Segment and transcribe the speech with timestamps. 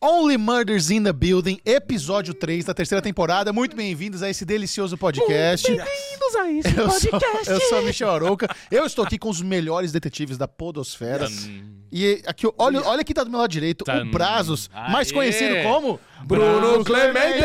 [0.00, 3.50] Only Murders in the Building, episódio 3 da terceira temporada.
[3.50, 5.66] Muito bem-vindos a esse delicioso podcast.
[5.66, 7.50] Bem-vindos a esse Eu sou, podcast.
[7.50, 8.54] eu sou a Michel Arouca.
[8.70, 11.26] Eu estou aqui com os melhores detetives da Podosfera.
[11.90, 14.02] E aqui, olha, olha quem tá do meu lado direito, Tan.
[14.04, 15.14] o Brazos, mais Aê.
[15.14, 17.38] conhecido como Bruno Clemente.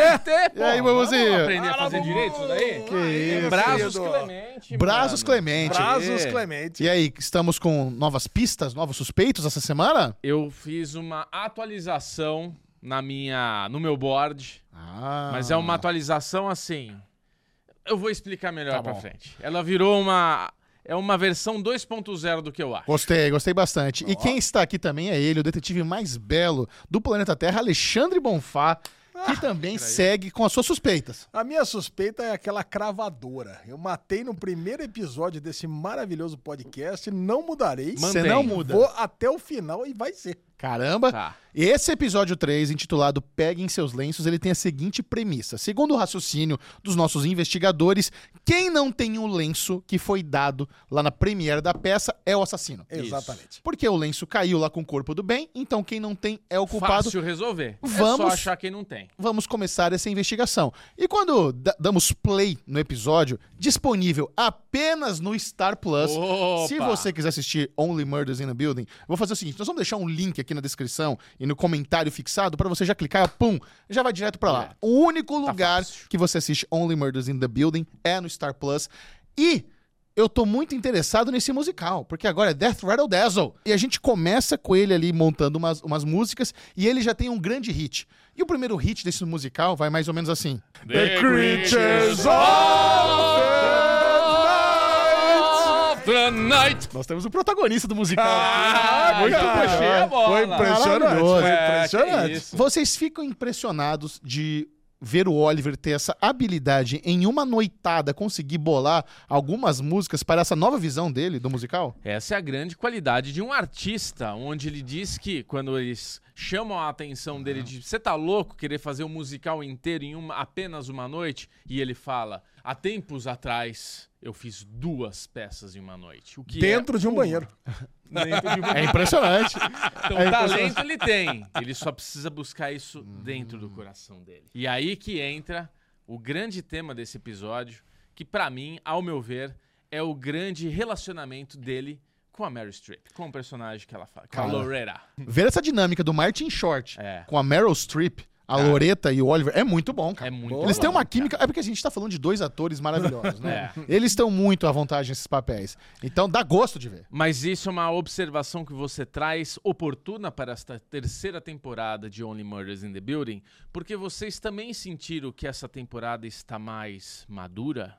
[0.56, 0.80] E aí?
[0.82, 2.82] Vamos aprender a fazer direito isso daí?
[2.82, 2.94] Que
[3.38, 3.96] isso, Brazos.
[3.98, 4.76] Clemente.
[4.76, 5.22] Brazos.
[5.22, 5.74] Clemente.
[5.74, 6.30] Brazos É.
[6.30, 6.82] Clemente.
[6.82, 10.16] E aí, estamos com novas pistas, novos suspeitos essa semana?
[10.22, 15.30] Eu fiz uma atualização na minha, no meu board, Ah.
[15.32, 16.96] mas é uma atualização assim.
[17.86, 19.00] Eu vou explicar melhor Tá pra bom.
[19.00, 19.36] frente.
[19.40, 20.52] Ela virou uma
[20.84, 22.86] é uma versão 2.0 do que eu acho.
[22.86, 24.04] Gostei, gostei bastante.
[24.06, 28.18] E quem está aqui também é ele, o detetive mais belo do planeta Terra, Alexandre
[28.18, 28.80] Bonfá,
[29.26, 31.28] que também segue com as suas suspeitas.
[31.32, 33.60] A minha suspeita é aquela cravadora.
[33.66, 37.94] Eu matei no primeiro episódio desse maravilhoso podcast, não mudarei.
[37.96, 38.74] Você não muda.
[38.74, 40.38] Vou até o final e vai ser.
[40.62, 41.10] Caramba.
[41.10, 41.36] Tá.
[41.54, 45.58] Esse episódio 3, intitulado Peguem Seus Lenços, ele tem a seguinte premissa.
[45.58, 48.10] Segundo o raciocínio dos nossos investigadores,
[48.42, 52.40] quem não tem o lenço que foi dado lá na premiere da peça é o
[52.42, 52.86] assassino.
[52.90, 53.60] Exatamente.
[53.62, 56.58] Porque o lenço caiu lá com o corpo do bem, então quem não tem é
[56.58, 57.04] o culpado.
[57.04, 57.76] Fácil resolver.
[57.82, 59.08] É Vamos- só achar quem não tem.
[59.18, 60.72] vamos começar essa investigação.
[60.96, 66.12] E quando da- damos play no episódio, disponível apenas no Star Plus.
[66.12, 66.66] Opa!
[66.68, 69.66] Se você quiser assistir Only Murders in a Building, eu vou fazer o seguinte: nós
[69.66, 73.28] vamos deixar um link aqui na descrição e no comentário fixado para você já clicar,
[73.38, 73.58] pum,
[73.88, 74.76] já vai direto para lá.
[74.80, 78.54] O único lugar Tá que você assiste Only Murders in the Building é no Star
[78.54, 78.88] Plus.
[79.38, 79.64] E
[80.14, 83.54] eu tô muito interessado nesse musical, porque agora é Death Rattle Dazzle.
[83.64, 87.28] E a gente começa com ele ali montando umas, umas músicas e ele já tem
[87.28, 88.06] um grande hit.
[88.36, 90.60] E o primeiro hit desse musical vai mais ou menos assim.
[90.86, 93.21] The creatures of
[96.04, 96.88] the night.
[96.92, 98.24] Nós temos o protagonista do musical.
[98.26, 99.60] Ah, muito já bom.
[99.62, 100.28] puxei a bola.
[100.28, 101.20] Foi impressionante.
[101.20, 102.32] Foi É, impressionante.
[102.32, 102.56] isso.
[102.56, 104.68] Vocês ficam impressionados de
[105.04, 110.54] ver o Oliver ter essa habilidade em uma noitada conseguir bolar algumas músicas para essa
[110.54, 111.96] nova visão dele do musical?
[112.04, 116.78] Essa é a grande qualidade de um artista, onde ele diz que quando eles chamam
[116.78, 120.88] a atenção dele de você tá louco querer fazer um musical inteiro em uma, apenas
[120.88, 126.38] uma noite, e ele fala: há tempos atrás eu fiz duas peças em uma noite.
[126.38, 127.48] O que Dentro é de um banheiro.
[128.04, 129.56] Dentro de um É impressionante.
[130.04, 131.46] Então, É talento ele tem.
[131.60, 134.44] Ele só precisa buscar isso dentro do coração dele.
[134.54, 135.70] E aí que entra
[136.06, 137.82] o grande tema desse episódio,
[138.14, 139.56] que pra mim, ao meu ver,
[139.90, 144.26] é o grande relacionamento dele com a Mary Streep, com o personagem que ela fala,
[144.26, 144.36] com
[145.18, 147.24] ver essa dinâmica do Martin Short É.
[147.26, 148.20] com a Meryl Streep,
[148.52, 148.68] a Cara.
[148.68, 150.28] Loretta e o Oliver é muito bom, cara.
[150.28, 151.38] É muito Eles têm bom, uma química.
[151.40, 153.72] É porque a gente tá falando de dois atores maravilhosos, né?
[153.76, 153.84] É.
[153.88, 155.76] Eles estão muito à vontade nesses papéis.
[156.02, 157.06] Então dá gosto de ver.
[157.10, 162.44] Mas isso é uma observação que você traz oportuna para esta terceira temporada de Only
[162.44, 163.42] Murders in the Building,
[163.72, 167.96] porque vocês também sentiram que essa temporada está mais madura?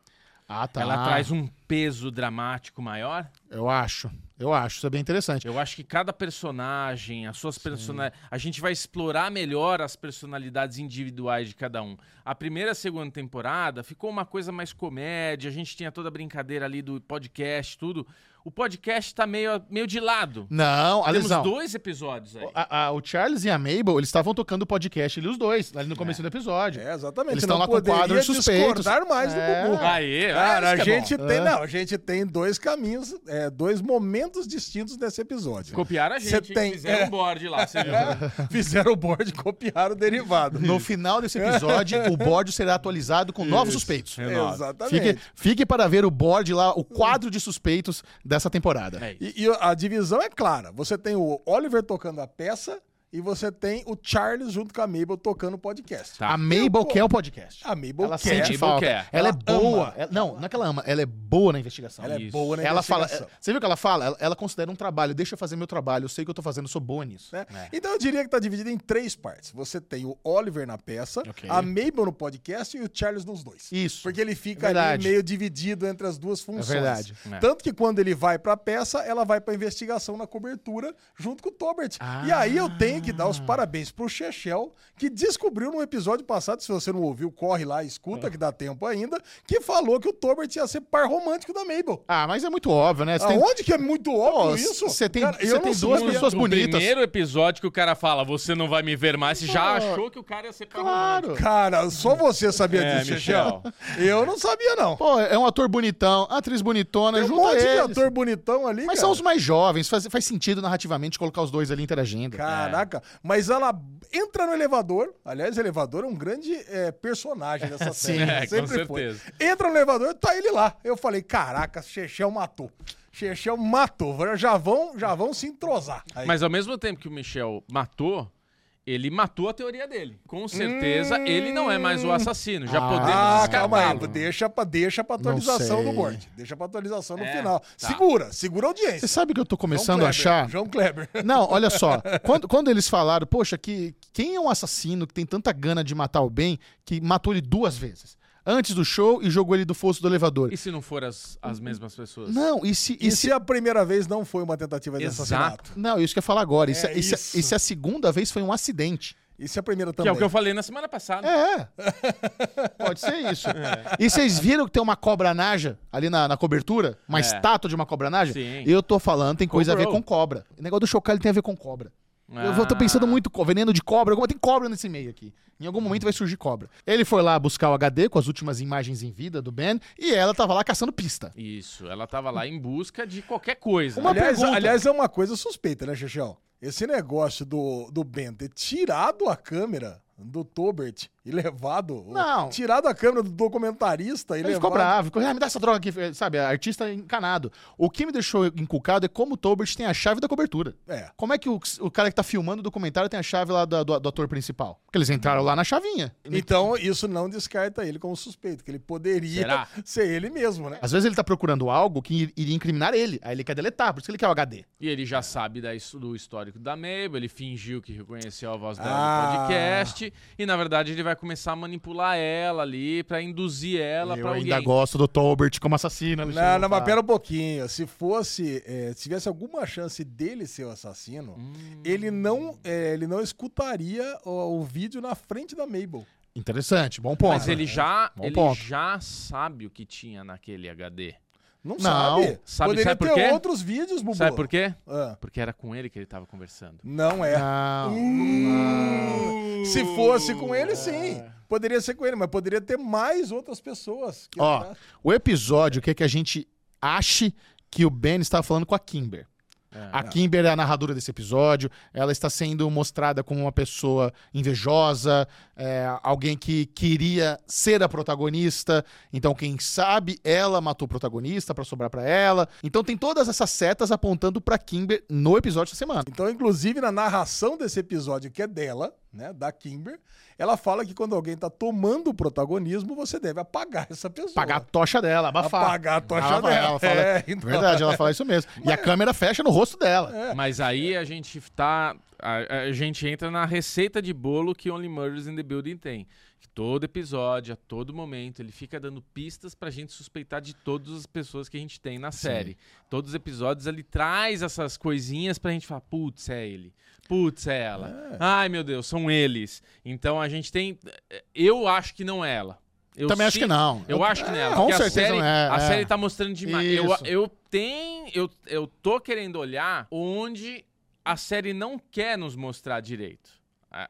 [0.48, 0.82] Ah, tá.
[0.82, 3.30] Ela traz um peso dramático maior?
[3.50, 4.12] Eu acho.
[4.38, 4.78] Eu acho.
[4.78, 5.48] Isso é bem interessante.
[5.48, 8.20] Eu acho que cada personagem, as suas personalidades.
[8.30, 11.96] A gente vai explorar melhor as personalidades individuais de cada um.
[12.26, 16.10] A primeira e a segunda temporada ficou uma coisa mais comédia, a gente tinha toda
[16.10, 18.06] a brincadeira ali do podcast, tudo.
[18.46, 20.46] O podcast tá meio, meio de lado.
[20.50, 21.44] Não, Temos Alisão.
[21.44, 22.46] dois episódios aí.
[22.54, 25.72] A- a- o Charles e a Mabel, eles estavam tocando o podcast ali, os dois,
[25.78, 26.82] ali no começo do episódio.
[26.82, 27.36] É, exatamente.
[27.36, 28.86] Eles estão lá com o poderia quadro de suspeitos.
[29.08, 29.64] mais É.
[29.64, 29.82] do Bubu.
[29.84, 31.26] Aí, Cara, a é gente bom.
[31.26, 31.42] tem, É.
[31.42, 35.74] não, a gente tem dois caminhos, é, dois momentos distintos nesse episódio.
[35.74, 37.06] Copiaram a Cê gente, tem- fizeram é.
[37.06, 37.94] um board lá, você viu?
[38.52, 40.60] Fizeram o board e copiaram o derivado.
[40.60, 43.80] No final desse episódio, o board será atualizado com novos Isso.
[43.80, 44.16] suspeitos.
[44.18, 44.54] Renova.
[44.54, 45.02] Exatamente.
[45.02, 48.04] Fique, fique para ver o board lá, o quadro de suspeitos
[48.34, 49.00] dessa temporada.
[49.06, 49.16] É.
[49.20, 50.72] E, e a divisão é clara.
[50.72, 52.82] Você tem o Oliver tocando a peça
[53.14, 56.18] e você tem o Charles junto com a Mabel tocando o podcast.
[56.18, 56.30] Tá.
[56.30, 57.62] A Mabel quer o podcast.
[57.64, 58.46] A Mabel ela quer.
[58.46, 58.86] sente falta.
[58.86, 59.08] quer.
[59.12, 59.84] Ela, é Ela boa.
[59.90, 59.94] ama.
[59.96, 62.04] Ela- não, não é que ela ama, ela é boa na investigação.
[62.04, 62.32] Ela é Isso.
[62.32, 63.04] boa na Ela fala.
[63.06, 63.38] investigação.
[63.40, 64.06] Você viu o que ela fala?
[64.06, 65.14] Ela, ela considera um trabalho.
[65.14, 66.06] Deixa eu fazer meu trabalho.
[66.06, 67.30] Eu sei o que eu tô fazendo, eu sou boa nisso.
[67.36, 67.46] né?
[67.54, 67.70] É.
[67.78, 69.52] Então eu diria que tá dividido em três partes.
[69.52, 71.48] Você tem o Oliver na peça, Ok.
[71.50, 73.72] a Mabel no podcast e o Charles nos dois.
[73.72, 74.02] Isso.
[74.02, 75.08] Porque ele fica É ali verdade.
[75.08, 76.68] meio dividido entre as duas funções.
[76.68, 77.14] verdade.
[77.32, 77.38] É.
[77.40, 81.50] Tanto que quando ele vai pra peça, ela vai pra investigação na cobertura junto com
[81.50, 81.98] o Tobert.
[82.00, 82.24] Ah.
[82.26, 86.62] E aí eu tenho que dar os parabéns pro Chechel, que descobriu no episódio passado,
[86.62, 90.14] se você não ouviu, corre lá, escuta, que dá tempo ainda, que falou que o
[90.14, 92.04] Tobert ia ser par romântico da Mabel.
[92.08, 93.20] Ah, mas é muito óbvio, né?
[93.20, 94.88] Tem- Aonde que é muito óbvio Pô, isso?
[94.90, 96.70] você tem- Cara, tem duas pessoas No bonitas.
[96.70, 100.10] primeiro episódio que o cara fala, você não vai me ver mais, você já achou
[100.10, 101.36] que o cara ia ser par romântico.
[101.36, 101.44] Claro.
[101.44, 103.62] Cara, só você sabia É, disso, Michel.
[103.64, 104.06] Chechel.
[104.06, 104.96] Eu não sabia, não.
[104.96, 107.80] Pô, é um ator bonitão, atriz bonitona, Tem um monte de eles.
[107.92, 109.00] ator bonitão ali, Mas cara.
[109.02, 112.38] são os mais jovens, faz, faz sentido narrativamente colocar os dois ali interagindo.
[112.38, 113.74] Caraca, mas ela
[114.12, 115.14] entra no elevador.
[115.24, 118.32] Aliás, o elevador é um grande é, personagem dessa Sim, série.
[118.32, 119.02] é, com sempre foi.
[119.02, 119.34] certeza.
[119.40, 120.76] Entra no elevador, tá ele lá.
[120.84, 122.72] Eu falei, caraca, Chechel matou.
[123.12, 124.36] Chechel matou.
[124.36, 126.04] Já vão, já vão se entrosar.
[126.16, 126.26] Aí.
[126.28, 128.32] Mas ao mesmo tempo que o Michel matou,
[128.86, 130.20] ele matou a teoria dele.
[130.28, 132.68] Com certeza, ele não é mais o assassino.
[132.68, 133.84] Já Ah, podemos Ah, calma aí.
[133.84, 134.12] descartá-lo.
[134.14, 136.30] Deixa pra, deixa pra atualização do board.
[136.36, 137.60] Deixa pra atualização no É, final.
[137.60, 137.66] tá.
[137.78, 139.00] Segura, segura a audiência.
[139.00, 140.50] Você sabe que eu tô João começando a Kleber, achar.
[140.50, 141.10] João Kleber.
[141.24, 142.02] Não, olha só.
[142.24, 145.96] Quando, quando eles falaram, poxa, que quem é um assassino que tem tanta gana de
[145.96, 148.18] matar o bem que matou ele duas vezes?
[148.46, 150.52] Antes do show e jogou ele do fosso do elevador.
[150.52, 152.34] E se não for as, as mesmas pessoas?
[152.34, 152.98] Não, e se.
[153.00, 153.32] E, E se se...
[153.32, 155.22] a primeira vez não foi uma tentativa de Exato.
[155.34, 155.72] assassinato?
[155.78, 156.70] Não, isso que eu ia falar agora.
[156.70, 157.40] E se, É e se- isso.
[157.40, 159.16] e se a segunda vez foi um acidente?
[159.40, 160.10] E se a primeira Que também?
[160.10, 161.28] é o que eu falei na semana passada.
[161.28, 161.68] É.
[162.78, 163.48] Pode ser isso.
[164.00, 166.98] E vocês viram que tem uma cobra naja ali na, na cobertura?
[167.08, 167.22] Uma É.
[167.22, 168.34] estátua de uma cobra naja?
[168.34, 168.64] Sim.
[168.66, 170.02] Eu tô falando, tem coisa a ver Cobrou.
[170.02, 170.46] com cobra.
[170.58, 171.92] O negócio do chocar ele tem a ver com cobra.
[172.30, 172.78] Eu vou- tô Ah.
[172.78, 175.34] pensando muito, co- veneno de cobra, alguma tem cobra nesse meio aqui.
[175.60, 176.70] Em algum momento vai surgir cobra.
[176.86, 180.14] Ele foi lá buscar o HD com as últimas imagens em vida do Ben e
[180.14, 181.32] ela tava lá caçando pista.
[181.36, 184.00] Isso, ela tava lá em busca de qualquer coisa.
[184.00, 184.58] Uma aliás, pergunta.
[184.58, 186.38] aliás, é uma coisa suspeita, né, Chechel?
[186.62, 192.06] Esse negócio do, do Ben ter tirado a câmera do Tobert e levado.
[192.10, 192.50] Não.
[192.50, 194.62] Tirado a câmera do documentarista e Ele levado.
[194.62, 196.38] ficou bravo, ficou, ah, me dá essa droga aqui, sabe?
[196.38, 197.52] Artista encanado.
[197.78, 200.76] O que me deixou encucado é como o Tobert tem a chave da cobertura.
[200.88, 201.10] É.
[201.16, 203.66] Como é que o, o cara que tá filmando o documentário tem a chave lá
[203.66, 204.80] do, do- do ator principal?
[204.86, 206.14] Porque eles entraram lá na chavinha.
[206.26, 209.68] Então, isso não descarta ele como suspeito, que ele poderia Será?
[209.86, 210.78] ser ele mesmo, né?
[210.82, 213.20] Às vezes ele tá procurando algo que ir- iria incriminar ele.
[213.24, 214.66] Aí ele quer deletar, por isso que ele quer o HD.
[214.80, 218.78] E ele já sabe da do histórico da Mabel, ele fingiu que reconheceu a voz
[218.78, 219.32] dela Ah.
[219.32, 220.14] no podcast.
[220.38, 224.34] E na verdade ele vai começar a manipular ela ali pra induzir ela Eu pra
[224.34, 224.68] ainda alguém.
[224.68, 226.22] gosto do Tobert como assassino.
[226.24, 226.86] Alexandre Não, não, mas Bonfá.
[226.86, 227.68] pera um pouquinho.
[227.70, 231.82] Se fosse, é, se tivesse alguma chance dele ser o assassino, Hum.
[231.84, 236.06] ele não, é, ele não escutaria o, o vídeo na frente da Mabel.
[236.36, 237.34] Interessante, bom ponto.
[237.34, 238.56] Mas ele já, Bom ele ponto.
[238.60, 241.14] já sabe o que tinha naquele HD.
[241.64, 241.82] Não, Não.
[241.82, 242.40] sabe.
[242.44, 243.32] Sabe- Poderia sabe por ter quê?
[243.34, 244.18] outros vídeos, Bubu.
[244.18, 244.74] Sabe por quê?
[244.86, 246.80] Ah, Porque era com ele que ele tava conversando.
[246.84, 247.38] não é.
[247.40, 247.94] Não.
[247.96, 251.24] Hum, Se fosse com ele, sim.
[251.48, 254.28] Poderia ser com ele, mas poderia ter mais outras pessoas.
[254.30, 254.74] que Ó,
[255.04, 256.48] o episódio quer que a gente
[256.82, 257.34] ache
[257.72, 259.26] que o Ben estava falando com a Kimber.
[259.74, 259.90] É.
[259.92, 261.70] A Kimber é a narradora desse episódio.
[261.94, 268.86] Ela está sendo mostrada como uma pessoa invejosa, é, alguém que queria ser a protagonista.
[269.12, 272.48] Então, quem sabe, ela matou o protagonista para sobrar para ela.
[272.64, 276.04] Então, tem todas essas setas apontando para Kimber no episódio da semana.
[276.08, 280.00] Então, inclusive, na narração desse episódio, que é dela, né, da Kimber,
[280.40, 284.34] ela fala que quando alguém tá tomando o protagonismo, você deve apagar essa pessoa.
[284.34, 285.64] Pagar a tocha dela, abafar.
[285.66, 286.56] Apagar a tocha Ela dela.
[286.56, 287.50] ela fala- É, então.
[287.50, 288.50] Verdade, ela fala isso mesmo.
[288.66, 290.16] E a câmera fecha no rosto dela.
[290.16, 290.34] É.
[290.34, 291.96] Mas aí a gente tá.
[292.20, 296.08] A, a gente entra na receita de bolo que Only Murders in the Building tem.
[296.44, 300.94] Que todo episódio, a todo momento, ele fica dando pistas pra gente suspeitar de todas
[300.94, 302.58] as pessoas que a gente tem na série.
[302.90, 306.74] Todos os episódios ele traz essas coisinhas pra gente falar: putz, é ele.
[307.08, 308.18] Putz, é ela.
[308.20, 309.64] Ai, meu Deus, são eles.
[309.86, 310.78] Então a gente tem.
[311.34, 312.60] Eu acho que não é ela.
[312.94, 313.86] Eu Também acho que não.
[313.88, 314.56] Eu acho que não é ela.
[314.58, 315.60] Com porque certeza a série, não é, A é.
[315.60, 316.68] série tá mostrando demais.
[316.68, 317.06] Eu, Isso.
[317.06, 318.12] eu tenho.
[318.14, 320.66] Eu, eu tô querendo olhar onde
[321.06, 323.42] a série não quer nos mostrar direito.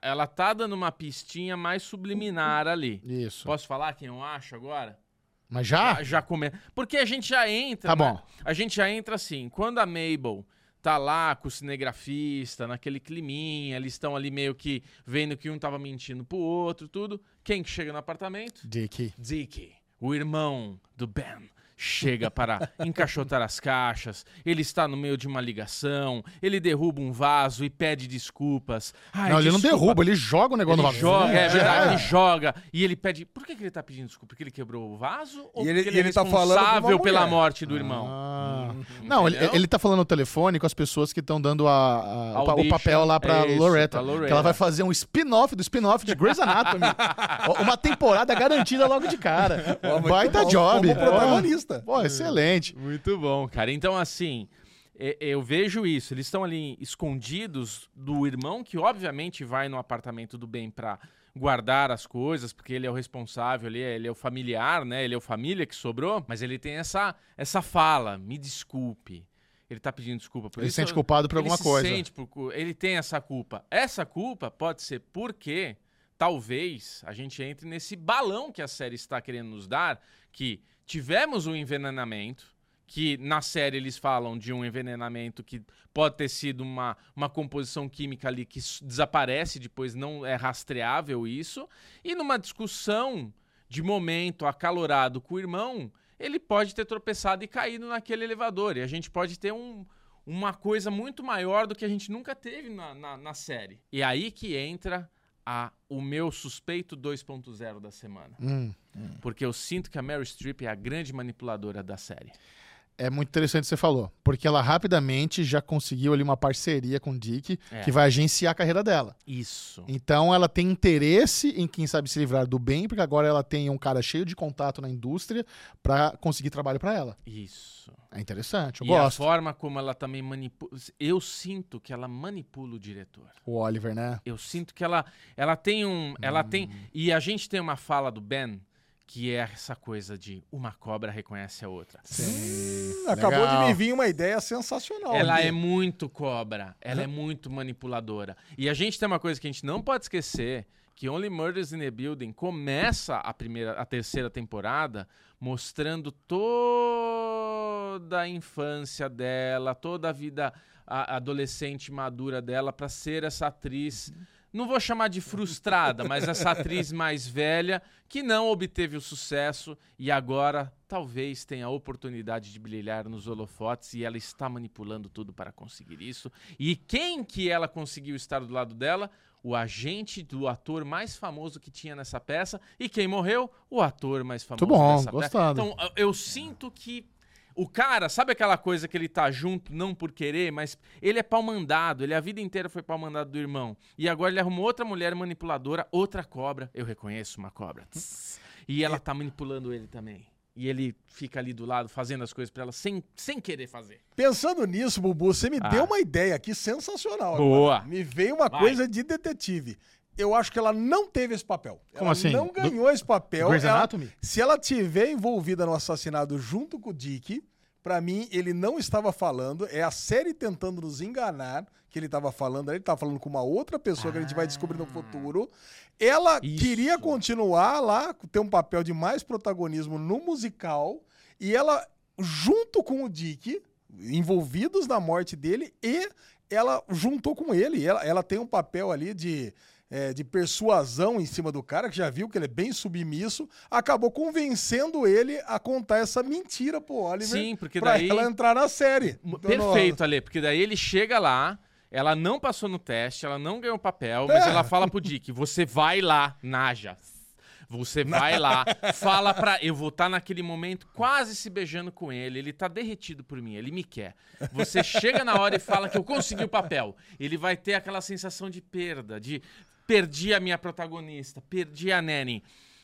[0.02, 3.02] Ela tá dando uma pistinha mais subliminar ali.
[3.04, 3.46] Isso.
[3.46, 4.98] Posso falar quem eu acho agora?
[5.50, 5.96] Mas já?
[5.96, 6.52] Já, já come...
[6.74, 7.96] Porque a gente já entra.
[7.96, 8.12] Tá né?
[8.12, 8.26] bom.
[8.46, 9.50] A gente já entra assim.
[9.50, 10.46] Quando a Mabel
[10.82, 15.60] tá lá com o cinegrafista, naquele climinha, eles estão ali meio que vendo que um
[15.60, 17.22] tava mentindo pro outro, tudo.
[17.44, 18.68] Quem que chega no apartamento?
[18.68, 19.14] Dick.
[19.18, 24.26] Dick, o irmão do Ben, chega para encaixotar as caixas.
[24.46, 26.24] Ele está no meio de uma ligação.
[26.42, 28.94] Ele derruba um vaso e pede desculpas.
[29.14, 29.86] Ai, não, ele não desculpa.
[29.86, 31.00] derruba, ele joga o negócio Ele no vaso.
[31.00, 31.50] joga, é É.
[31.50, 32.56] verdade, ele joga.
[32.72, 33.26] E ele pede.
[33.26, 34.28] Por que, que ele tá pedindo desculpa?
[34.28, 35.50] Porque ele quebrou o vaso?
[35.54, 37.32] Ou E ele- porque ele, é ele tá uma responsável pela mulher.
[37.32, 38.08] morte do irmão?
[38.10, 38.74] Ah.
[39.04, 42.44] Não, ele, ele tá falando no telefone com as pessoas que estão dando a- a-
[42.44, 43.98] o, papel lá pra Isso, Loretta.
[43.98, 44.28] pra Loretta.
[44.28, 46.84] Que ela vai fazer um spin-off do spin-off de Grey's Anatomy.
[47.62, 49.80] Uma temporada garantida logo de cara.
[50.08, 50.88] Baita bom, job.
[50.88, 51.73] Como protagonista.
[51.82, 52.76] Pô, excelente.
[52.78, 53.72] Muito bom, cara.
[53.72, 54.48] Então, assim,
[55.00, 56.14] e- eu vejo isso.
[56.14, 61.00] Eles estão ali escondidos do irmão, que obviamente vai no apartamento do bem pra
[61.36, 65.04] guardar as coisas, porque ele é o responsável ali, ele é o familiar, né?
[65.04, 69.26] Ele é o família que sobrou, mas ele tem essa, essa fala, me desculpe.
[69.68, 70.76] Ele tá pedindo desculpa por Ele isso.
[70.76, 71.88] se sente culpado por Ele alguma coisa.
[71.88, 73.66] sente por ele tem essa culpa.
[73.72, 75.76] Essa culpa pode ser porque
[76.16, 80.00] talvez a gente entre nesse balão que a série está querendo nos dar,
[80.32, 82.54] que tivemos um envenenamento,
[82.86, 85.62] que na série eles falam de um envenenamento que
[85.94, 91.68] pode ter sido uma, uma composição química ali que desaparece, depois não é rastreável isso.
[92.04, 93.34] E numa discussão
[93.68, 98.78] de momento acalorado com o irmão, ele pode ter tropeçado e caído naquele elevador.
[98.78, 99.86] E a gente pode ter um,
[100.26, 103.82] uma coisa muito maior do que a gente nunca teve na, na, na série.
[103.92, 105.10] E aí que entra
[105.46, 108.36] a, o meu suspeito 2.0 da semana.
[108.40, 108.74] Hum.
[109.22, 112.32] Porque eu sinto que a Mary Streep é a grande manipuladora da série.
[113.06, 117.00] É muito interessante o que você falou, porque ela rapidamente já conseguiu ali uma parceria
[117.00, 117.82] com o Dick É.
[117.82, 119.16] que vai agenciar a carreira dela.
[119.28, 119.84] Isso.
[119.88, 123.70] Então ela tem interesse em quem sabe se livrar do bem, porque agora ela tem
[123.70, 125.46] um cara cheio de contato na indústria
[125.82, 127.18] pra conseguir trabalho pra ela.
[127.26, 127.92] Isso.
[128.12, 129.18] É interessante, eu e a gosto.
[129.18, 130.72] forma como ela também manipula.
[131.00, 133.28] Eu sinto que ela manipula o diretor.
[133.46, 134.20] O Oliver, né?
[134.26, 135.04] Eu sinto que ela,
[135.36, 136.14] ela tem um.
[136.22, 136.68] Ela tem.
[136.68, 136.72] Hum.
[136.94, 138.62] E a gente tem uma fala do Ben
[139.06, 142.00] que é essa coisa de uma cobra reconhece a outra.
[142.04, 143.06] Sim.
[143.08, 143.62] Acabou Legal.
[143.64, 145.14] de me vir uma ideia sensacional.
[145.16, 145.48] Ela aqui.
[145.48, 148.36] é muito cobra, ela é muito manipuladora.
[148.58, 151.74] E a gente tem uma coisa que a gente não pode esquecer, que Only Murders
[151.74, 155.08] in the Building começa a primeira, a terceira temporada
[155.40, 156.12] mostrando
[156.84, 160.54] toda a infância dela, toda a vida
[160.86, 164.12] a- adolescente madura dela para ser essa atriz
[164.54, 169.76] não vou chamar de frustrada, mas essa atriz mais velha que não obteve o sucesso
[169.98, 175.34] e agora talvez tenha a oportunidade de brilhar nos holofotes e ela está manipulando tudo
[175.34, 176.32] para conseguir isso.
[176.60, 179.10] E quem que ela conseguiu estar do lado dela?
[179.42, 182.62] O agente do ator mais famoso que tinha nessa peça.
[182.80, 183.52] E quem morreu?
[183.70, 185.62] O ator mais famoso Muito bom, dessa gostado.
[185.62, 185.74] peça.
[185.74, 187.06] Então, eu- eu sinto que
[187.56, 191.24] o cara, sabe aquela coisa que ele tá junto, não por querer, mas ele é
[191.24, 193.76] pau mandado, ele a vida inteira foi pau mandado do irmão.
[193.98, 196.70] E agora ele arrumou outra mulher manipuladora, outra cobra.
[196.74, 197.86] Eu reconheço uma cobra.
[197.92, 198.40] Tss.
[198.68, 200.26] E ela tá manipulando ele também.
[200.56, 204.00] E ele fica ali do lado fazendo as coisas pra ela sem, sem querer fazer.
[204.16, 205.68] Pensando nisso, Bubu, você me Ah.
[205.68, 207.38] deu uma ideia aqui sensacional.
[207.38, 207.78] Boa.
[207.78, 207.90] agora.
[207.90, 208.60] Me veio uma Vai.
[208.60, 209.78] coisa de detetive.
[210.18, 211.82] Eu acho que ela não teve esse papel.
[211.94, 212.30] Como ela assim?
[212.32, 213.48] não Do- ganhou esse papel.
[213.50, 214.12] Grey's Ela- Anatomy?
[214.22, 217.44] se ela tiver envolvida no assassinato junto com o Dick,
[217.82, 219.68] pra mim ele não estava falando.
[219.72, 222.70] É a série tentando nos enganar que ele estava falando.
[222.72, 225.50] Ele estava falando com uma outra pessoa que a gente vai descobrir no futuro.
[226.00, 226.64] Ela Isso.
[226.64, 231.02] queria continuar lá, ter um papel de mais protagonismo no musical.
[231.40, 231.86] E ela,
[232.20, 233.62] junto com o Dick,
[234.00, 236.10] envolvidos na morte dele, e
[236.50, 237.86] ela juntou com ele.
[237.86, 239.54] Ela, ela tem um papel ali de,
[239.96, 243.48] é, de persuasão em cima do cara, que já viu que ele é bem submisso,
[243.70, 247.28] acabou convencendo ele a contar essa mentira pro Oliver.
[247.28, 249.20] Sim, porque pra daí- ela entrar na série.
[249.24, 251.60] Então, Perfeito, Ale, porque daí ele chega lá,
[251.92, 254.50] ela não passou no teste, ela não ganhou papel, mas É.
[254.50, 256.98] ela fala pro Dick: você vai lá, Naja.
[257.70, 259.58] Você vai lá, fala pra.
[259.60, 262.38] Eu vou estar naquele momento quase se beijando com ele.
[262.38, 264.14] Ele tá derretido por mim, ele me quer.
[264.52, 266.96] Você chega na hora e fala que eu consegui o papel.
[267.20, 269.42] Ele vai ter aquela sensação de perda, de
[269.86, 272.44] perdi a minha protagonista, perdi a Nanny.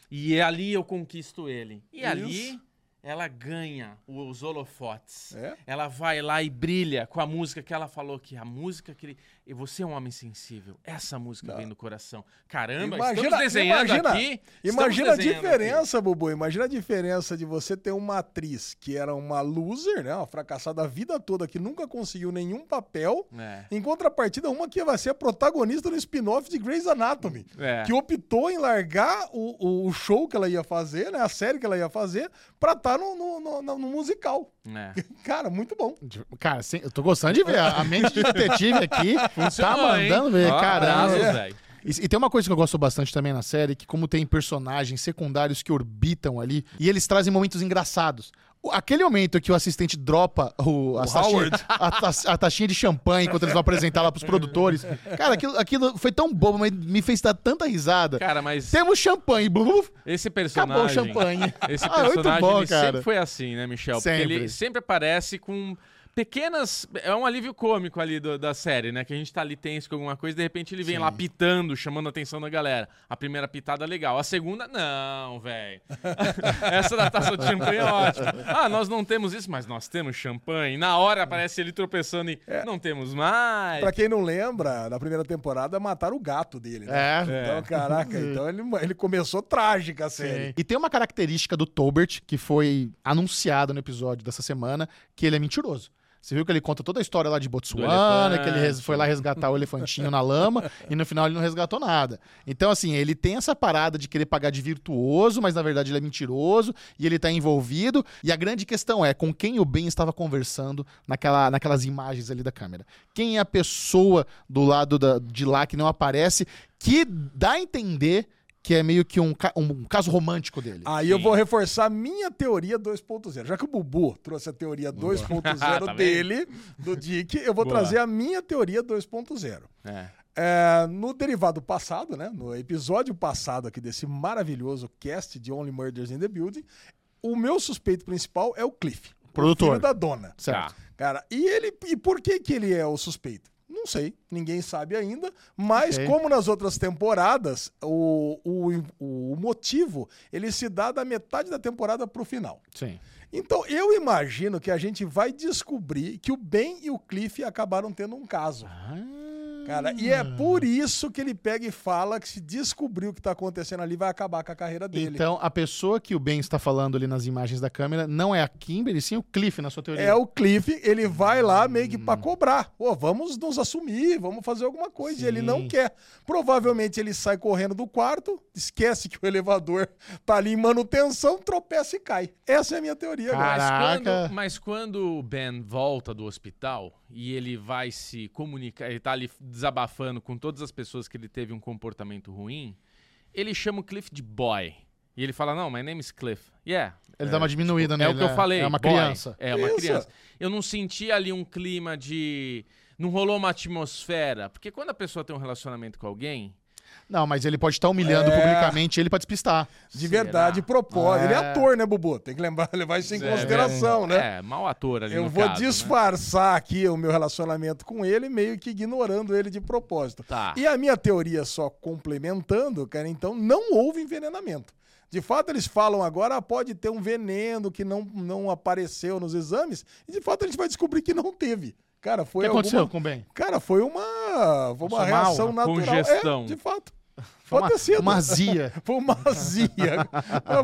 [0.09, 1.83] E ali eu conquisto ele.
[1.93, 2.61] E ali Isso.
[3.03, 5.35] ela ganha os holofotes.
[5.35, 5.55] É?
[5.67, 9.15] Ela vai lá e brilha com a música que ela falou que a música que.
[9.49, 10.77] E você é um homem sensível.
[10.83, 12.23] Essa música vem do coração.
[12.47, 14.41] Caramba, estamos desenhando imagina, aqui.
[14.63, 16.29] Imagina a diferença, Bubu.
[16.29, 20.15] Imagina a diferença de você ter uma atriz que era uma loser, né?
[20.15, 23.25] Uma fracassada a vida toda, que nunca conseguiu nenhum papel.
[23.31, 23.41] aqui.
[23.41, 23.65] É.
[23.71, 27.43] Em contrapartida, uma que vai ser a protagonista no spin-off de Grey's Anatomy.
[27.57, 27.81] É.
[27.87, 31.21] Que optou em largar o, o- o show que ela ia fazer, né?
[31.21, 32.29] A série que ela ia fazer,
[32.59, 34.51] pra estar no, no, no- no musical.
[34.67, 34.93] É.
[35.25, 35.95] Cara, muito bom.
[36.39, 37.57] Cara, sim, eu tô gostando de ver.
[37.57, 40.09] A a mente de detetive aqui tá Funcionou, hein?
[40.09, 40.51] mandando ver.
[40.51, 41.17] Ó, Caramba.
[41.17, 41.49] é.
[41.85, 44.25] E, e tem uma coisa que eu gosto bastante também na série, que como tem
[44.25, 48.31] personagens secundários que orbitam ali, e eles trazem momentos engraçados.
[48.73, 52.75] Aquele momento que o assistente dropa o, a, O taxinha, a, ta- a taxinha de
[52.75, 54.85] champanhe enquanto eles vão apresentar lá pros produtores.
[55.17, 58.19] Cara, aquilo, aquilo foi tão bobo, mas me fez dar tanta risada.
[58.19, 60.73] Cara, mas Temos champanhe, blu, esse personagem.
[60.75, 61.53] acabou o champanhe.
[61.69, 62.85] Esse Ah, muito personagem bom, ele cara.
[62.87, 63.95] sempre foi assim, né, Michel?
[64.01, 64.33] Porque Sempre.
[64.33, 65.77] ele sempre aparece com
[66.19, 66.85] pequenas.
[67.01, 69.05] É um alívio cômico ali do- da série, né?
[69.05, 71.75] Que a gente tá ali tenso com alguma coisa, de repente ele vem lá pitando,
[71.77, 72.89] chamando a atenção da galera.
[73.09, 74.17] A primeira pitada é legal.
[74.17, 75.79] A segunda, não, velho.
[76.71, 78.33] Essa da taça de champanhe é ótima.
[78.45, 80.77] Ah, nós não temos isso, mas nós temos champanhe.
[80.77, 83.79] Na hora aparece ele tropeçando e não temos mais.
[83.79, 87.21] Pra quem não lembra, na primeira temporada mataram o gato dele, né?
[87.29, 87.43] É.
[87.43, 90.53] Então, caraca, então ele, ele começou trágica a série.
[90.57, 95.37] E tem uma característica do Tolbert que foi anunciado no episódio dessa semana, que ele
[95.37, 95.91] é mentiroso.
[96.21, 99.05] Você viu que ele conta toda a história lá de Botsuana, que ele foi lá
[99.05, 102.19] resgatar o elefantinho na lama e no final ele não resgatou nada.
[102.45, 105.97] Então, assim, ele tem essa parada de querer pagar de virtuoso, mas na verdade ele
[105.97, 108.05] é mentiroso e ele tá envolvido.
[108.23, 112.43] E a grande questão é com quem o Ben estava conversando naquela, naquelas imagens ali
[112.43, 112.85] da câmera.
[113.13, 116.45] Quem é a pessoa do lado da- de lá que não aparece,
[116.77, 118.27] que dá a entender
[118.61, 120.81] que é meio que um, um caso romântico dele.
[120.85, 121.23] Aí eu Sim.
[121.23, 123.45] vou reforçar a minha teoria 2.0.
[123.45, 125.41] Já que o Bubu trouxe a teoria 2.0
[125.85, 126.47] Tá dele,
[126.77, 127.77] do Dick, eu vou Boa.
[127.77, 129.61] trazer a minha teoria 2.0.
[129.85, 130.07] É.
[130.35, 132.29] É, no derivado passado, né?
[132.33, 136.63] No episódio passado aqui desse maravilhoso cast de Only Murders in the Building,
[137.21, 139.11] o meu suspeito principal é o Cliff.
[139.33, 139.67] Produtor.
[139.67, 140.33] O filho da dona.
[140.37, 140.73] Certo.
[140.73, 140.75] Tá.
[140.95, 141.73] Cara, e ele.
[141.87, 143.49] E por que, que ele é o suspeito?
[143.79, 146.05] Não sei, ninguém sabe ainda, mas Ok.
[146.05, 152.05] como nas outras temporadas, o, o, o motivo ele se dá da metade da temporada
[152.05, 152.61] pro final.
[152.75, 152.99] Sim.
[153.31, 157.91] Então eu imagino que a gente vai descobrir que o Ben e o Cliff acabaram
[157.93, 158.65] tendo um caso.
[159.69, 163.21] Cara, e é por isso que ele pega e fala que se descobrir o que
[163.21, 165.11] tá acontecendo ali, vai acabar com a carreira dele.
[165.13, 168.41] Então, a pessoa que o Ben está falando ali nas imagens da câmera não é
[168.41, 170.03] a Kimberly, sim o Cliff, na sua teoria.
[170.03, 172.73] É o Cliff, ele vai lá meio que pra cobrar.
[172.79, 175.23] Ô, vamos nos assumir, vamos fazer alguma coisa.
[175.23, 175.67] E ele não Sim.
[175.67, 175.93] quer.
[176.25, 179.87] Provavelmente ele sai correndo do quarto, esquece que o elevador
[180.25, 182.31] tá ali em manutenção, tropeça e cai.
[182.47, 183.47] Essa é a minha teoria agora.
[183.49, 184.03] Mas Caraca.
[184.03, 189.11] quando, mas quando o Ben volta do hospital e ele vai se comunicar, ele tá
[189.11, 192.75] ali desabafando com todas as pessoas que ele teve um comportamento ruim,
[193.33, 194.73] ele chama o Cliff de boy.
[195.17, 196.49] E ele fala, não, my name is Cliff.
[196.65, 196.97] Yeah.
[197.17, 198.35] Ele dá uma diminuída É nele, o que eu né?
[198.35, 198.59] falei.
[198.61, 198.91] É uma boy.
[198.91, 199.35] criança.
[199.37, 199.75] É uma Isso.
[199.77, 200.07] criança.
[200.39, 202.65] Eu não senti ali um clima de.
[202.97, 204.49] Não rolou uma atmosfera.
[204.49, 206.55] Porque quando a pessoa tem um relacionamento com alguém.
[207.09, 208.39] Não, mas ele pode estar humilhando É.
[208.39, 209.67] publicamente ele pra despistar.
[209.89, 211.25] De verdade, de propósito.
[211.25, 211.39] Ele é É.
[211.51, 212.19] ator, né, Bubu?
[212.19, 214.37] Tem que lembrar, levar isso em consideração, né?
[214.37, 215.67] É, mau ator ali Eu no vou caso, né?
[215.67, 220.23] disfarçar aqui o meu relacionamento com ele, meio que ignorando ele de propósito.
[220.23, 220.53] Tá.
[220.55, 224.73] E a minha teoria, só complementando, cara, então não houve envenenamento.
[225.11, 229.33] De fato, eles falam agora, ah, pode ter um veneno que não, não apareceu nos
[229.33, 231.75] exames, e de fato a gente vai descobrir que não teve.
[231.99, 232.91] Cara, O foi que aconteceu alguma...
[232.91, 233.25] com o Ben?
[233.33, 235.85] Cara, foi uma, foi uma Passou mal, reação uma natural.
[236.03, 236.41] congestão.
[236.43, 236.93] É, de fato.
[237.43, 237.99] Foi Pode ter sido.
[237.99, 238.73] Uma azia.
[238.83, 240.07] Foi uma azia.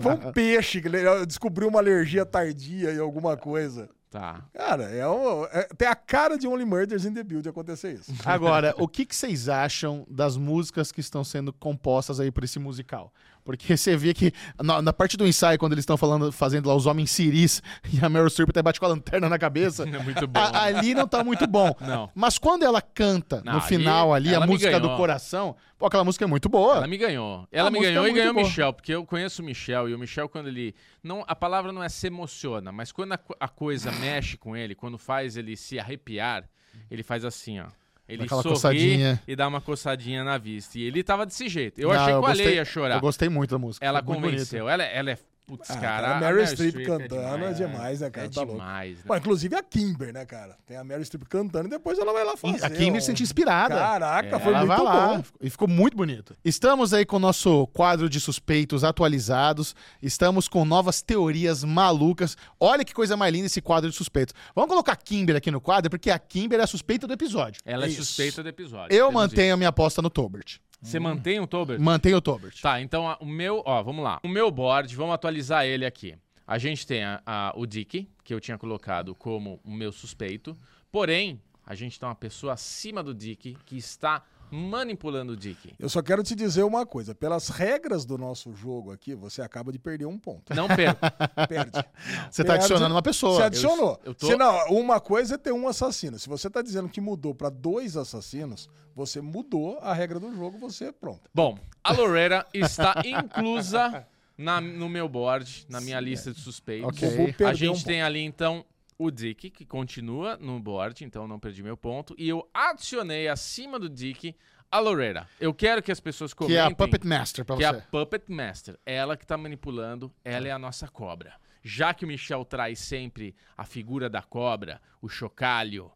[0.01, 0.89] Foi um peixe que
[1.25, 3.89] descobriu uma alergia tardia e alguma coisa.
[4.15, 4.45] Tá.
[4.53, 8.13] Cara, é, um, é- tem a cara de Only Murders in the Build acontecer isso.
[8.23, 12.57] Agora, o que, que vocês acham das músicas que estão sendo compostas aí por esse
[12.57, 13.11] musical?
[13.45, 16.75] Porque você vê que na, na parte do ensaio, quando eles estão falando, fazendo lá
[16.75, 17.61] os homens ciris
[17.93, 20.39] e a Meryl Streep até bate com a lanterna na cabeça, É muito bom.
[20.39, 21.73] a- ali não tá muito bom.
[21.79, 22.09] Não.
[22.15, 26.03] Mas quando ela canta Não, no ali final ali, a música do coração, pô, aquela
[26.03, 26.77] música é muito boa.
[26.77, 27.47] Ela me ganhou.
[27.51, 28.35] Ela A me ganhou é e ganhou o.
[28.35, 30.73] Michel, porque eu conheço o Michel e o Michel, quando ele.
[31.03, 34.73] não A palavra não é se emociona, mas quando a, a coisa mexe com ele,
[34.73, 36.49] quando faz ele se arrepiar,
[36.89, 37.67] ele faz assim, ó.
[38.07, 39.21] Ele Aquela sorri coçadinha.
[39.27, 40.77] e dá uma coçadinha na vista.
[40.77, 41.79] E ele tava desse jeito.
[41.79, 42.95] Eu achei que o gostei- Ale ia chorar.
[42.95, 43.83] Eu gostei muito da música.
[43.85, 44.69] Ela foi convenceu.
[44.69, 45.17] Ela, ela é.
[45.45, 46.17] Putz, Ah, cara.
[46.17, 48.25] a Meryl Streep Streep cantando é demais, né, cara?
[48.25, 48.53] É Tá louco.
[48.53, 48.97] demais.
[48.97, 49.03] né?
[49.05, 50.57] Bom, inclusive a Kimber, né, cara?
[50.65, 52.65] Tem a Meryl Streep cantando e depois ela vai lá fazer.
[52.65, 53.75] A Kimber se sente inspirada.
[53.75, 55.23] Caraca, É, foi Ela muito vai lá bom.
[55.41, 56.35] e ficou muito bonito.
[56.43, 59.75] Estamos aí com o nosso quadro de suspeitos atualizados.
[60.01, 62.35] Estamos com novas teorias malucas.
[62.59, 64.33] Olha que coisa mais linda esse quadro de suspeitos.
[64.55, 67.61] Vamos colocar a Kimber aqui no quadro, porque a Kimber é a suspeita do episódio.
[67.63, 68.03] Ela é Isso.
[68.03, 68.95] suspeita do episódio.
[68.95, 70.57] Eu mantenho a minha aposta no Tobert.
[70.81, 71.79] Você mantém o Tobert?
[71.79, 72.59] Mantenho o Tobert.
[72.61, 74.19] Tá, então a- o meu, ó, vamos lá.
[74.23, 76.15] O meu board, vamos atualizar ele aqui.
[76.45, 80.55] A gente tem a- a- o Dick, que eu tinha colocado como o meu suspeito.
[80.91, 85.73] Porém, a gente tem uma pessoa acima do Dick que está manipulando o Dick.
[85.79, 87.13] Eu só quero te dizer uma coisa.
[87.15, 90.53] Pelas regras do nosso jogo aqui, você acaba de perder um ponto.
[90.55, 91.11] Não perca.
[91.47, 91.71] Perde.
[92.31, 92.65] Você tá Perde.
[92.65, 93.35] adicionando uma pessoa.
[93.37, 93.99] Você adicionou.
[94.03, 96.17] eu tô- Se não, uma coisa é ter um assassino.
[96.19, 100.57] Se você tá dizendo que mudou pra dois assassinos, você mudou a regra do jogo,
[100.57, 101.29] você pronto.
[101.33, 104.05] Bom, a Lorena está inclusa
[104.37, 106.87] na- no meu board, na minha lista de suspeitos.
[106.89, 107.09] Ok.
[107.33, 108.65] Bubu A gente um tem ali, então,
[108.97, 112.15] o Dick, que continua no board, então não perdi meu ponto.
[112.17, 114.35] E eu adicionei acima do Dick
[114.71, 115.27] a Lorena.
[115.39, 116.57] Eu quero que as pessoas Que comentem.
[116.57, 117.79] é a Puppet Master pra que é você.
[117.79, 118.79] a Puppet Master.
[118.85, 121.35] Ela que tá manipulando, ela é a nossa cobra.
[121.63, 125.91] Já que o Michel traz sempre a figura da cobra, o chocalho,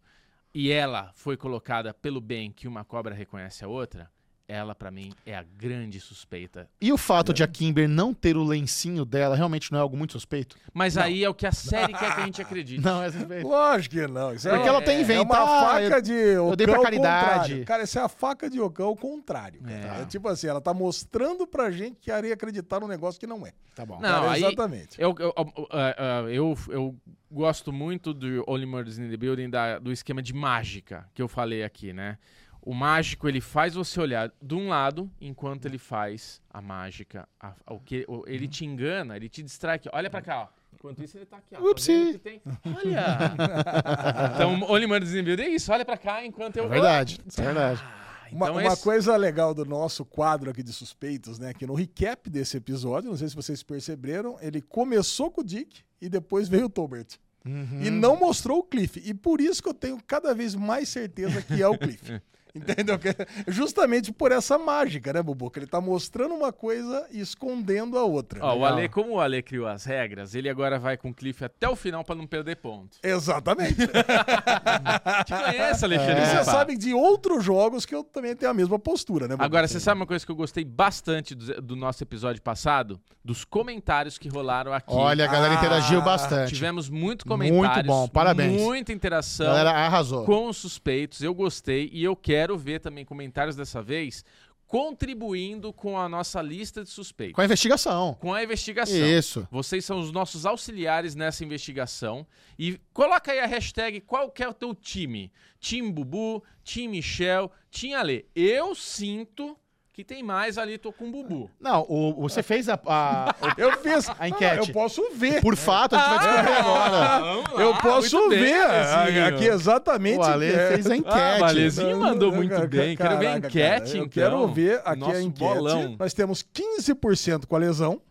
[0.54, 4.10] e ela foi colocada pelo bem que uma cobra reconhece a outra,
[4.50, 6.68] ela pra mim é a grande suspeita.
[6.82, 9.96] E o fato de a Kimber não ter o lencinho dela realmente não é algo
[9.96, 10.58] muito suspeito?
[10.74, 12.84] Mas aí é o que a série quer que a gente acredite.
[12.84, 13.48] Não, é suspeito.
[13.48, 14.34] Lógico que não.
[14.34, 15.26] Isso Porque é, ela tem é inventado.
[15.30, 17.30] uma faca de ocão dei pra caridade.
[17.30, 17.66] contrário.
[17.66, 19.62] Cara, essa é a faca de ocão ao contrário.
[19.62, 20.00] cara.
[20.00, 20.02] É.
[20.02, 20.06] É.
[20.06, 23.54] tipo assim, ela tá mostrando pra gente que iria acreditar num negócio que não é.
[23.76, 23.96] Tá bom.
[23.96, 25.00] Não, Cara, aí- exatamente.
[25.00, 26.96] Eu, eu, eu, ah, ah, eu, eu
[27.32, 31.28] gosto muito do Only Murders in the Building, da- do esquema de mágica que eu
[31.28, 32.18] falei aqui, né?
[32.70, 37.28] O mágico, ele faz você olhar de um lado, enquanto ele faz a mágica.
[37.40, 39.90] a- a- o que, o- ele te engana, ele te distrai aqui.
[39.92, 40.48] Olha pra cá, ó.
[40.76, 41.58] Enquanto isso, ele tá aqui, ó.
[41.58, 42.22] Tá Upsi.
[42.64, 43.08] Olha!
[44.36, 45.72] então, Only Murders in é isso.
[45.72, 46.66] Olha pra cá, enquanto eu...
[46.66, 47.82] É verdade, é verdade.
[47.84, 51.54] Ah, Uma, então uma esse- coisa legal do nosso quadro aqui de suspeitos, né?
[51.56, 55.82] Que no recap desse episódio, não sei se vocês perceberam, ele começou com o Dick
[56.00, 57.18] e depois veio o Tolbert.
[57.44, 57.82] Uhum.
[57.82, 59.02] E não mostrou o Cliff.
[59.04, 62.22] E por isso que eu tenho cada vez mais certeza que é o Cliff.
[62.56, 62.98] Entendeu?
[62.98, 63.16] Que-
[63.48, 65.50] Justamente por essa mágica, né, Bubu?
[65.52, 68.40] Que ele tá mostrando uma coisa e escondendo a outra.
[68.44, 68.74] Ó, o Legal.
[68.78, 71.76] Ale, como o Ale criou as regras, ele agora vai com o Cliff até o
[71.76, 72.98] final pra não perder ponto.
[73.04, 73.76] Exatamente.
[75.26, 76.14] Te conhece, Alexandre?
[76.14, 76.44] E Bonfá?
[76.44, 79.44] você sabe de outros jogos que eu também tenho a mesma postura, né, Bubu?
[79.44, 83.00] Agora, você sabe uma coisa que eu gostei bastante do, do nosso episódio passado?
[83.24, 84.94] Dos comentários que rolaram aqui.
[84.94, 86.54] Olha, a galera Ah, interagiu bastante.
[86.56, 87.76] Tivemos muito comentários.
[87.76, 88.60] Muito bom, parabéns.
[88.62, 90.26] Muita A interação galera arrasou.
[90.26, 91.22] com os suspeitos.
[91.22, 94.24] Eu gostei e eu quero ver também comentários dessa vez
[94.70, 97.34] contribuindo com a nossa lista de suspeitos.
[97.34, 98.14] Com a investigação.
[98.20, 98.96] Com a investigação.
[98.96, 99.48] Isso.
[99.50, 102.26] Vocês são os nossos auxiliares nessa investigação.
[102.58, 105.34] E coloca aí a hashtag qual que é o teu time.
[105.60, 108.28] Team Bubu, Team Michel, Team Ale.
[108.36, 109.58] Eu sinto
[110.00, 111.52] que tem mais ali, tô com o Bubu.
[111.60, 114.10] Não, o, você fez a, a- Eu fiz.
[114.18, 114.70] A enquete.
[114.70, 115.42] eu posso ver.
[115.42, 116.90] Por fato, a gente vai descobrir agora.
[116.92, 117.44] lá.
[117.62, 119.26] Eu posso Muito bem, ver Alezinho.
[119.28, 120.20] aqui exatamente.
[120.20, 120.68] O Ale é.
[120.70, 121.18] fez a enquete.
[121.18, 122.96] Ah, Valezinho mandou muito Caraca, bem.
[122.96, 123.90] Quero ver a enquete, cara.
[123.90, 124.10] Eu então.
[124.10, 125.54] quero ver aqui Nosso a enquete.
[125.54, 125.96] bolão.
[126.00, 128.02] Nós temos 15% com a lesão,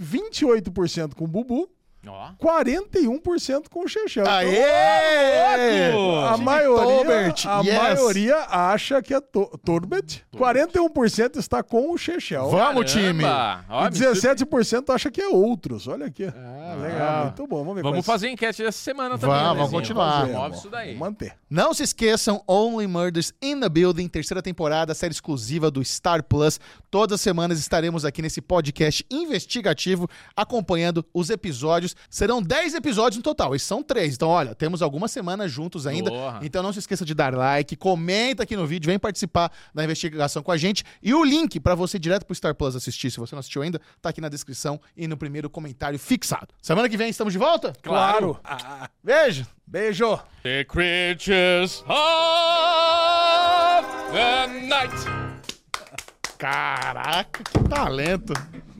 [0.00, 1.70] 28% com o Bubu,
[2.06, 2.30] Ó.
[2.36, 4.26] 41% com o Chechel.
[4.28, 5.92] Aê!
[6.28, 7.74] A Time maioria, Tolbert, a yes.
[7.76, 10.24] maioria acha que é to Torbet.
[10.36, 12.50] 41% está com o Chechel.
[12.50, 13.22] Vamos, time.
[13.68, 15.86] Ó, E me surpre- 17% acha que é outros.
[15.86, 16.24] Olha aqui.
[16.24, 17.24] Ah, legal.
[17.26, 17.58] Muito bom.
[17.60, 19.36] Vamos ver Vamos fazer a enquete dessa semana também.
[19.36, 20.22] Vamos, vamos continuar.
[20.24, 20.50] amor.
[20.50, 20.94] isso daí.
[20.94, 21.34] Vamos manter.
[21.48, 26.58] Não se esqueçam, Only Murders in the Building, terceira temporada, série exclusiva do Star Plus.
[26.90, 31.91] Todas as semanas estaremos aqui nesse podcast investigativo acompanhando os episódios.
[32.08, 34.14] Serão 10 episódios no total, esses são três.
[34.14, 36.10] Então, olha, temos algumas semanas juntos ainda.
[36.10, 36.40] Porra.
[36.42, 40.42] Então não se esqueça de dar like, comenta aqui no vídeo, vem participar da investigação
[40.42, 40.84] com a gente.
[41.02, 43.62] E o link para você ir direto pro Star Plus assistir, se você não assistiu
[43.62, 46.48] ainda, tá aqui na descrição e no primeiro comentário fixado.
[46.60, 47.72] Semana que vem estamos de volta?
[47.82, 48.38] Claro.
[48.44, 49.46] Ah, Beijo!
[49.66, 50.18] beijo.
[50.42, 54.92] The creatures of the night.
[56.38, 58.32] Caraca, que talento!